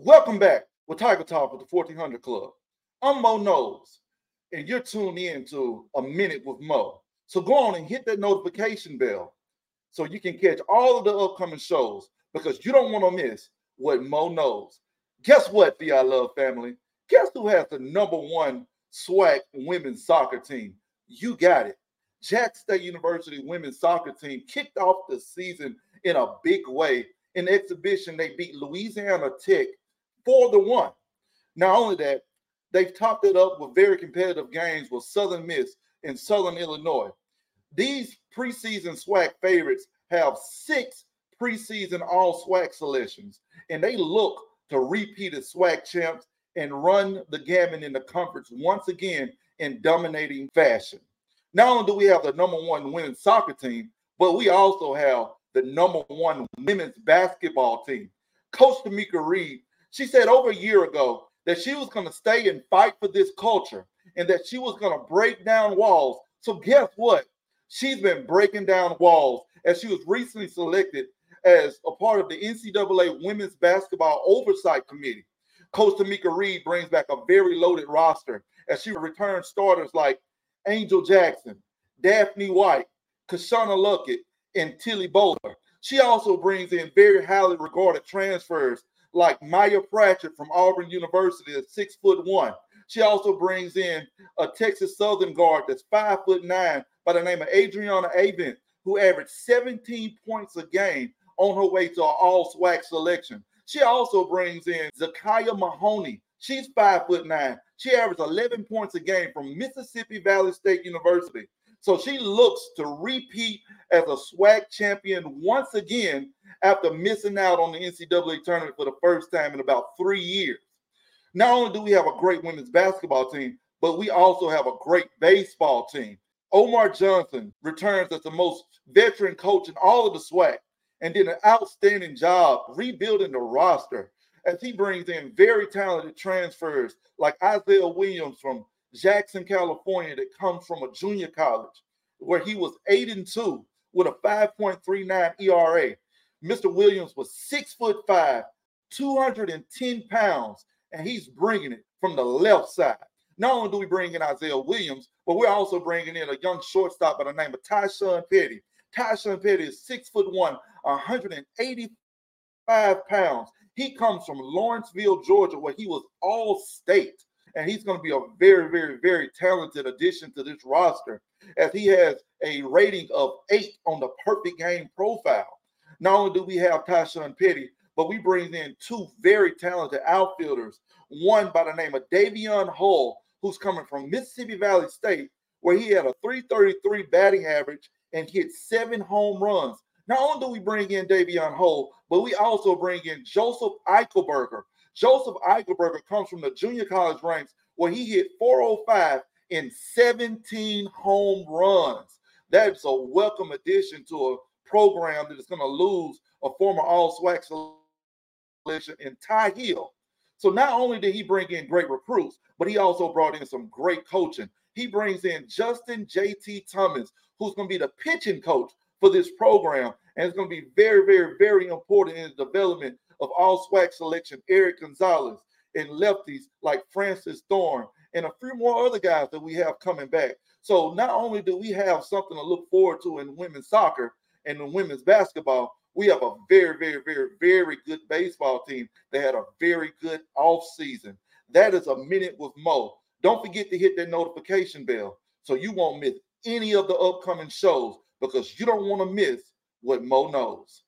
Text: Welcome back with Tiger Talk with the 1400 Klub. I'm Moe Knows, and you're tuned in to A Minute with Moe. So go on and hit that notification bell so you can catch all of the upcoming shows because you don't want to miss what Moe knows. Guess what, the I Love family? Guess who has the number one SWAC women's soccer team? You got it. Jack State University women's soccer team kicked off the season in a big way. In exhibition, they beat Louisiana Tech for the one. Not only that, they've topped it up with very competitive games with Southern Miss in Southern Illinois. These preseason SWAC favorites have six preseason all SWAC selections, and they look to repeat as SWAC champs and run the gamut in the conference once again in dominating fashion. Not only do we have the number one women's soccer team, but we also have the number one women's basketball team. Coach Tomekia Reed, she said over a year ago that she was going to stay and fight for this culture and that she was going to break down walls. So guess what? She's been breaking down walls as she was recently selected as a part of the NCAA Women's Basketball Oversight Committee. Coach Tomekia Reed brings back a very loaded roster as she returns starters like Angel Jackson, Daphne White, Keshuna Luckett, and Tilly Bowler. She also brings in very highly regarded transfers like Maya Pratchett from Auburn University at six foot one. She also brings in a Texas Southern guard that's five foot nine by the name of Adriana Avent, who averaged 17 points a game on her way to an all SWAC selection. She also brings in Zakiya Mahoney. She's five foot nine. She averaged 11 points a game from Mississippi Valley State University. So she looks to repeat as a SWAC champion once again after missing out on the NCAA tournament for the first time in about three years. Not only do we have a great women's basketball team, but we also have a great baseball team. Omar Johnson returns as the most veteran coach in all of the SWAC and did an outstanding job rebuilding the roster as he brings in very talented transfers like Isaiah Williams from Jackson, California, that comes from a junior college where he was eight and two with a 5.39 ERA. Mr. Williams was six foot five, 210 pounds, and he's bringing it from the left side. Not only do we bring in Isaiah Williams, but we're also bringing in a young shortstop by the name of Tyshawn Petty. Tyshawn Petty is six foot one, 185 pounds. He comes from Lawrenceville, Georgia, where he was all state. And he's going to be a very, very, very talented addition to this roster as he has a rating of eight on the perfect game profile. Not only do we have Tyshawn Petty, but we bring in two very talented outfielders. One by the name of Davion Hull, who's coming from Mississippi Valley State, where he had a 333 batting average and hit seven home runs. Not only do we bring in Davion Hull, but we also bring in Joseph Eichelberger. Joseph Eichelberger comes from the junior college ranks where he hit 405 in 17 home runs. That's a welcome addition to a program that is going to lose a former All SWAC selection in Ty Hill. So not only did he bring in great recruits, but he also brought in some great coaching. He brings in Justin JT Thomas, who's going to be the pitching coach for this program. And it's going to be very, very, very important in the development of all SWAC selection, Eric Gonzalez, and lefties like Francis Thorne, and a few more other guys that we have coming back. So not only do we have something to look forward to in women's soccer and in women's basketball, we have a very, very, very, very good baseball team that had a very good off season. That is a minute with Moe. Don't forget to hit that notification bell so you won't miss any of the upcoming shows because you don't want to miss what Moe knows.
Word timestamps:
Welcome 0.00 0.38
back 0.38 0.62
with 0.86 0.98
Tiger 1.00 1.24
Talk 1.24 1.52
with 1.52 1.58
the 1.58 1.76
1400 1.76 2.22
Klub. 2.22 2.50
I'm 3.02 3.20
Moe 3.20 3.36
Knows, 3.36 3.98
and 4.52 4.68
you're 4.68 4.78
tuned 4.78 5.18
in 5.18 5.44
to 5.46 5.86
A 5.96 6.00
Minute 6.00 6.42
with 6.46 6.60
Moe. 6.60 7.00
So 7.26 7.40
go 7.40 7.54
on 7.54 7.74
and 7.74 7.84
hit 7.84 8.06
that 8.06 8.20
notification 8.20 8.96
bell 8.96 9.34
so 9.90 10.04
you 10.04 10.20
can 10.20 10.38
catch 10.38 10.60
all 10.68 10.98
of 10.98 11.04
the 11.04 11.10
upcoming 11.10 11.58
shows 11.58 12.10
because 12.32 12.64
you 12.64 12.70
don't 12.70 12.92
want 12.92 13.04
to 13.06 13.24
miss 13.24 13.48
what 13.76 14.04
Moe 14.04 14.28
knows. 14.28 14.78
Guess 15.24 15.50
what, 15.50 15.76
the 15.80 15.90
I 15.90 16.02
Love 16.02 16.30
family? 16.36 16.76
Guess 17.08 17.30
who 17.34 17.48
has 17.48 17.66
the 17.68 17.80
number 17.80 18.18
one 18.18 18.68
SWAC 18.92 19.40
women's 19.52 20.06
soccer 20.06 20.38
team? 20.38 20.74
You 21.08 21.36
got 21.36 21.66
it. 21.66 21.76
Jack 22.22 22.54
State 22.54 22.82
University 22.82 23.42
women's 23.44 23.80
soccer 23.80 24.12
team 24.12 24.44
kicked 24.46 24.78
off 24.78 25.08
the 25.08 25.18
season 25.18 25.74
in 26.04 26.14
a 26.14 26.34
big 26.44 26.60
way. 26.68 27.06
In 27.34 27.48
exhibition, 27.48 28.16
they 28.16 28.36
beat 28.36 28.54
Louisiana 28.54 29.30
Tech 29.44 29.66
for 30.24 30.50
the 30.50 30.58
one. 30.58 30.90
Not 31.56 31.76
only 31.76 31.96
that, 31.96 32.22
they've 32.72 32.96
topped 32.96 33.24
it 33.24 33.36
up 33.36 33.60
with 33.60 33.74
very 33.74 33.96
competitive 33.96 34.50
games 34.50 34.88
with 34.90 35.04
Southern 35.04 35.46
Miss 35.46 35.76
in 36.02 36.16
Southern 36.16 36.56
Illinois. 36.56 37.10
These 37.74 38.16
preseason 38.36 39.02
SWAC 39.02 39.30
favorites 39.42 39.86
have 40.10 40.36
six 40.38 41.04
preseason 41.40 42.00
all 42.00 42.44
SWAC 42.44 42.74
selections, 42.74 43.40
and 43.70 43.82
they 43.82 43.96
look 43.96 44.40
to 44.70 44.80
repeat 44.80 45.34
as 45.34 45.52
SWAC 45.52 45.84
champs 45.84 46.26
and 46.56 46.82
run 46.82 47.22
the 47.30 47.38
gamut 47.38 47.82
in 47.82 47.92
the 47.92 48.00
conference 48.00 48.48
once 48.52 48.88
again 48.88 49.32
in 49.58 49.80
dominating 49.82 50.48
fashion. 50.54 51.00
Not 51.54 51.68
only 51.68 51.86
do 51.86 51.94
we 51.94 52.04
have 52.06 52.22
the 52.22 52.32
number 52.32 52.56
one 52.56 52.92
women's 52.92 53.20
soccer 53.20 53.52
team, 53.52 53.90
but 54.18 54.36
we 54.36 54.48
also 54.48 54.94
have 54.94 55.28
the 55.54 55.62
number 55.62 56.00
one 56.08 56.46
women's 56.58 56.98
basketball 57.04 57.84
team. 57.84 58.10
Coach 58.52 58.78
Tomekia 58.84 59.24
Reed, 59.24 59.60
she 59.90 60.06
said 60.06 60.28
over 60.28 60.50
a 60.50 60.54
year 60.54 60.84
ago 60.84 61.28
that 61.46 61.60
she 61.60 61.74
was 61.74 61.88
going 61.88 62.06
to 62.06 62.12
stay 62.12 62.48
and 62.48 62.62
fight 62.70 62.94
for 63.00 63.08
this 63.08 63.30
culture 63.38 63.86
and 64.16 64.28
that 64.28 64.46
she 64.46 64.58
was 64.58 64.78
going 64.78 64.98
to 64.98 65.06
break 65.06 65.44
down 65.44 65.76
walls. 65.76 66.18
So 66.40 66.54
guess 66.54 66.88
what? 66.96 67.24
She's 67.68 68.00
been 68.00 68.26
breaking 68.26 68.66
down 68.66 68.96
walls 68.98 69.42
as 69.64 69.80
she 69.80 69.86
was 69.86 70.00
recently 70.06 70.48
selected 70.48 71.06
as 71.44 71.78
a 71.86 71.92
part 71.92 72.20
of 72.20 72.28
the 72.28 72.40
NCAA 72.40 73.22
Women's 73.22 73.54
Basketball 73.56 74.22
Oversight 74.26 74.86
Committee. 74.86 75.24
Coach 75.72 75.98
Tomekia 75.98 76.36
Reed 76.36 76.64
brings 76.64 76.88
back 76.88 77.06
a 77.10 77.24
very 77.26 77.56
loaded 77.56 77.86
roster 77.88 78.44
as 78.68 78.82
she 78.82 78.90
returns 78.90 79.48
starters 79.48 79.90
like 79.94 80.18
Angel 80.66 81.02
Jackson, 81.02 81.56
Daphne 82.00 82.50
White, 82.50 82.86
Keshuna 83.28 83.76
Luckett, 83.76 84.18
and 84.54 84.78
Tilly 84.80 85.06
Bowler. 85.06 85.56
She 85.80 86.00
also 86.00 86.36
brings 86.36 86.72
in 86.72 86.90
very 86.94 87.24
highly 87.24 87.56
regarded 87.56 88.04
transfers 88.04 88.82
like 89.12 89.42
Maya 89.42 89.80
Pratchett 89.80 90.36
from 90.36 90.50
Auburn 90.52 90.90
University 90.90 91.54
at 91.54 91.70
six 91.70 91.96
foot 91.96 92.26
one. 92.26 92.52
She 92.88 93.02
also 93.02 93.38
brings 93.38 93.76
in 93.76 94.06
a 94.38 94.48
Texas 94.48 94.96
Southern 94.96 95.34
guard 95.34 95.64
that's 95.68 95.84
five 95.90 96.18
foot 96.24 96.44
nine 96.44 96.84
by 97.04 97.12
the 97.12 97.22
name 97.22 97.42
of 97.42 97.48
Adriana 97.48 98.08
Avent, 98.16 98.56
who 98.84 98.98
averaged 98.98 99.30
17 99.30 100.16
points 100.26 100.56
a 100.56 100.66
game 100.66 101.12
on 101.36 101.56
her 101.56 101.70
way 101.70 101.88
to 101.88 102.02
an 102.02 102.14
all 102.20 102.52
SWAC 102.52 102.84
selection. 102.84 103.44
She 103.66 103.82
also 103.82 104.24
brings 104.24 104.66
in 104.66 104.90
Zakiya 104.98 105.58
Mahoney. 105.58 106.22
She's 106.38 106.68
five 106.74 107.06
foot 107.06 107.26
nine. 107.26 107.58
She 107.76 107.92
averaged 107.94 108.20
11 108.20 108.64
points 108.64 108.94
a 108.94 109.00
game 109.00 109.28
from 109.32 109.56
Mississippi 109.56 110.20
Valley 110.20 110.52
State 110.52 110.84
University. 110.84 111.46
So 111.80 111.98
she 111.98 112.18
looks 112.18 112.70
to 112.76 112.86
repeat 112.86 113.60
as 113.92 114.04
a 114.04 114.16
SWAC 114.16 114.70
champion 114.70 115.40
once 115.40 115.74
again 115.74 116.32
after 116.62 116.92
missing 116.92 117.38
out 117.38 117.60
on 117.60 117.72
the 117.72 117.78
NCAA 117.78 118.42
tournament 118.44 118.76
for 118.76 118.84
the 118.84 118.96
first 119.02 119.30
time 119.32 119.54
in 119.54 119.60
about 119.60 119.96
three 119.98 120.20
years. 120.20 120.58
Not 121.34 121.52
only 121.52 121.72
do 121.72 121.82
we 121.82 121.92
have 121.92 122.06
a 122.06 122.18
great 122.18 122.42
women's 122.42 122.70
basketball 122.70 123.30
team, 123.30 123.58
but 123.80 123.98
we 123.98 124.10
also 124.10 124.48
have 124.48 124.66
a 124.66 124.76
great 124.80 125.06
baseball 125.20 125.86
team. 125.86 126.18
Omar 126.52 126.88
Johnson 126.88 127.52
returns 127.62 128.12
as 128.12 128.22
the 128.22 128.30
most 128.30 128.64
veteran 128.88 129.34
coach 129.34 129.68
in 129.68 129.74
all 129.80 130.06
of 130.06 130.14
the 130.14 130.18
SWAC 130.18 130.56
and 131.00 131.14
did 131.14 131.28
an 131.28 131.36
outstanding 131.46 132.16
job 132.16 132.62
rebuilding 132.76 133.32
the 133.32 133.38
roster 133.38 134.10
as 134.46 134.60
he 134.60 134.72
brings 134.72 135.08
in 135.08 135.32
very 135.36 135.66
talented 135.66 136.16
transfers 136.16 136.96
like 137.18 137.36
Isaiah 137.42 137.86
Williams 137.86 138.38
from 138.40 138.64
Jackson, 138.94 139.44
California, 139.44 140.16
that 140.16 140.36
comes 140.38 140.66
from 140.66 140.82
a 140.82 140.92
junior 140.92 141.28
college 141.28 141.82
where 142.18 142.40
he 142.40 142.54
was 142.54 142.76
eight 142.88 143.10
and 143.10 143.26
two 143.26 143.64
with 143.92 144.06
a 144.06 144.14
5.39 144.24 145.34
ERA. 145.40 145.96
Mr. 146.44 146.72
Williams 146.72 147.14
was 147.16 147.34
six 147.34 147.74
foot 147.74 147.96
five, 148.06 148.44
210 148.90 150.04
pounds, 150.08 150.64
and 150.92 151.06
he's 151.06 151.28
bringing 151.28 151.72
it 151.72 151.84
from 152.00 152.16
the 152.16 152.24
left 152.24 152.70
side. 152.70 152.96
Not 153.38 153.52
only 153.52 153.70
do 153.70 153.78
we 153.78 153.86
bring 153.86 154.14
in 154.14 154.22
Isaiah 154.22 154.58
Williams, 154.58 155.08
but 155.26 155.36
we're 155.36 155.48
also 155.48 155.78
bringing 155.78 156.16
in 156.16 156.28
a 156.28 156.36
young 156.42 156.60
shortstop 156.66 157.18
by 157.18 157.24
the 157.24 157.32
name 157.32 157.54
of 157.54 157.62
Tyshawn 157.62 158.22
Petty. 158.32 158.62
Tyshawn 158.96 159.42
Petty 159.42 159.64
is 159.64 159.82
six 159.82 160.08
foot 160.08 160.32
one, 160.32 160.56
185 160.82 163.08
pounds. 163.08 163.50
He 163.74 163.94
comes 163.94 164.24
from 164.24 164.38
Lawrenceville, 164.40 165.22
Georgia, 165.22 165.58
where 165.58 165.74
he 165.76 165.86
was 165.86 166.02
all 166.20 166.58
state. 166.58 167.22
And 167.58 167.68
he's 167.68 167.82
going 167.82 167.98
to 167.98 168.02
be 168.02 168.12
a 168.12 168.20
very, 168.38 168.70
very, 168.70 168.98
very 169.02 169.30
talented 169.36 169.88
addition 169.88 170.30
to 170.34 170.44
this 170.44 170.64
roster 170.64 171.20
as 171.56 171.72
he 171.72 171.86
has 171.86 172.14
a 172.44 172.62
rating 172.62 173.08
of 173.12 173.32
eight 173.50 173.78
on 173.84 173.98
the 173.98 174.10
perfect 174.24 174.58
game 174.58 174.88
profile. 174.94 175.58
Not 175.98 176.14
only 176.14 176.34
do 176.34 176.44
we 176.44 176.54
have 176.58 176.84
Tyshawn 176.84 177.36
Petty, 177.36 177.68
but 177.96 178.08
we 178.08 178.18
bring 178.18 178.54
in 178.54 178.76
two 178.78 179.08
very 179.18 179.56
talented 179.56 180.02
outfielders. 180.06 180.78
One 181.08 181.50
by 181.52 181.64
the 181.64 181.72
name 181.72 181.96
of 181.96 182.08
Davion 182.12 182.72
Hull, 182.72 183.18
who's 183.42 183.58
coming 183.58 183.86
from 183.90 184.08
Mississippi 184.08 184.56
Valley 184.56 184.86
State, 184.88 185.28
where 185.58 185.76
he 185.76 185.88
had 185.88 186.06
a 186.06 186.14
333 186.22 187.06
batting 187.10 187.46
average 187.46 187.90
and 188.12 188.30
hit 188.30 188.52
seven 188.52 189.00
home 189.00 189.42
runs. 189.42 189.78
Not 190.06 190.20
only 190.20 190.46
do 190.46 190.52
we 190.52 190.60
bring 190.60 190.92
in 190.92 191.06
Davion 191.06 191.56
Hull, 191.56 191.90
but 192.08 192.20
we 192.20 192.36
also 192.36 192.76
bring 192.76 193.04
in 193.04 193.24
Joseph 193.24 193.72
Eichelberger. 193.88 194.62
Joseph 194.98 195.36
Eichelberger 195.48 196.04
comes 196.08 196.28
from 196.28 196.40
the 196.40 196.50
junior 196.50 196.84
college 196.84 197.22
ranks 197.22 197.54
where 197.76 197.92
he 197.92 198.04
hit 198.04 198.32
405 198.38 199.20
in 199.50 199.70
17 199.70 200.86
home 200.86 201.46
runs. 201.48 202.18
That's 202.50 202.84
a 202.84 202.92
welcome 202.92 203.52
addition 203.52 204.04
to 204.08 204.16
a 204.16 204.36
program 204.68 205.26
that 205.28 205.38
is 205.38 205.46
going 205.46 205.60
to 205.60 205.66
lose 205.66 206.18
a 206.42 206.48
former 206.58 206.82
All 206.82 207.16
SWAC 207.16 207.44
selection 208.64 208.96
in 208.98 209.16
Ty 209.24 209.50
Hill. 209.50 209.92
So 210.36 210.50
not 210.50 210.72
only 210.72 210.98
did 210.98 211.14
he 211.14 211.22
bring 211.22 211.48
in 211.50 211.68
great 211.68 211.88
recruits, 211.88 212.38
but 212.58 212.68
he 212.68 212.78
also 212.78 213.12
brought 213.12 213.36
in 213.36 213.46
some 213.46 213.68
great 213.68 214.08
coaching. 214.08 214.48
He 214.74 214.88
brings 214.88 215.24
in 215.24 215.46
Justin 215.48 216.06
JT 216.06 216.70
Thomas, 216.70 217.12
who's 217.38 217.54
going 217.54 217.68
to 217.68 217.72
be 217.72 217.78
the 217.78 217.92
pitching 218.02 218.40
coach 218.40 218.72
for 219.00 219.10
this 219.10 219.30
program. 219.38 219.92
And 220.18 220.26
it's 220.26 220.36
going 220.36 220.50
to 220.50 220.60
be 220.60 220.66
very, 220.76 221.06
very, 221.06 221.34
very 221.38 221.68
important 221.68 222.18
in 222.18 222.32
the 222.36 222.44
development 222.44 222.98
of 223.20 223.30
all 223.38 223.68
SWAC 223.68 223.92
selection, 223.92 224.42
Eric 224.50 224.80
Gonzalez, 224.80 225.38
and 225.76 225.88
lefties 225.88 226.42
like 226.60 226.82
Francis 226.90 227.44
Thorne, 227.48 227.86
and 228.14 228.26
a 228.26 228.32
few 228.40 228.52
more 228.54 228.84
other 228.84 228.98
guys 228.98 229.28
that 229.30 229.38
we 229.38 229.54
have 229.54 229.78
coming 229.78 230.08
back. 230.08 230.32
So 230.60 230.92
not 230.92 231.10
only 231.10 231.40
do 231.40 231.56
we 231.56 231.70
have 231.70 232.04
something 232.04 232.36
to 232.36 232.42
look 232.42 232.68
forward 232.68 232.98
to 233.04 233.20
in 233.20 233.36
women's 233.36 233.68
soccer 233.68 234.12
and 234.44 234.60
in 234.60 234.72
women's 234.72 235.02
basketball, 235.02 235.72
we 235.94 236.08
have 236.08 236.22
a 236.22 236.34
very, 236.48 236.76
very, 236.76 237.00
very, 237.04 237.28
very 237.40 237.78
good 237.86 238.00
baseball 238.10 238.64
team 238.64 238.88
that 239.12 239.22
had 239.22 239.36
a 239.36 239.44
very 239.60 239.92
good 240.02 240.22
off 240.34 240.64
season. 240.76 241.16
That 241.50 241.74
is 241.74 241.86
a 241.86 241.96
minute 241.96 242.34
with 242.40 242.52
Moe. 242.56 242.98
Don't 243.22 243.44
forget 243.44 243.70
to 243.70 243.78
hit 243.78 243.96
that 243.96 244.10
notification 244.10 244.84
bell 244.84 245.18
so 245.44 245.54
you 245.54 245.70
won't 245.70 246.00
miss 246.00 246.14
any 246.44 246.74
of 246.74 246.88
the 246.88 246.96
upcoming 246.96 247.48
shows 247.48 247.96
because 248.20 248.58
you 248.58 248.66
don't 248.66 248.86
want 248.86 249.08
to 249.08 249.14
miss 249.14 249.42
what 249.82 250.02
Moe 250.04 250.30
knows. 250.30 250.82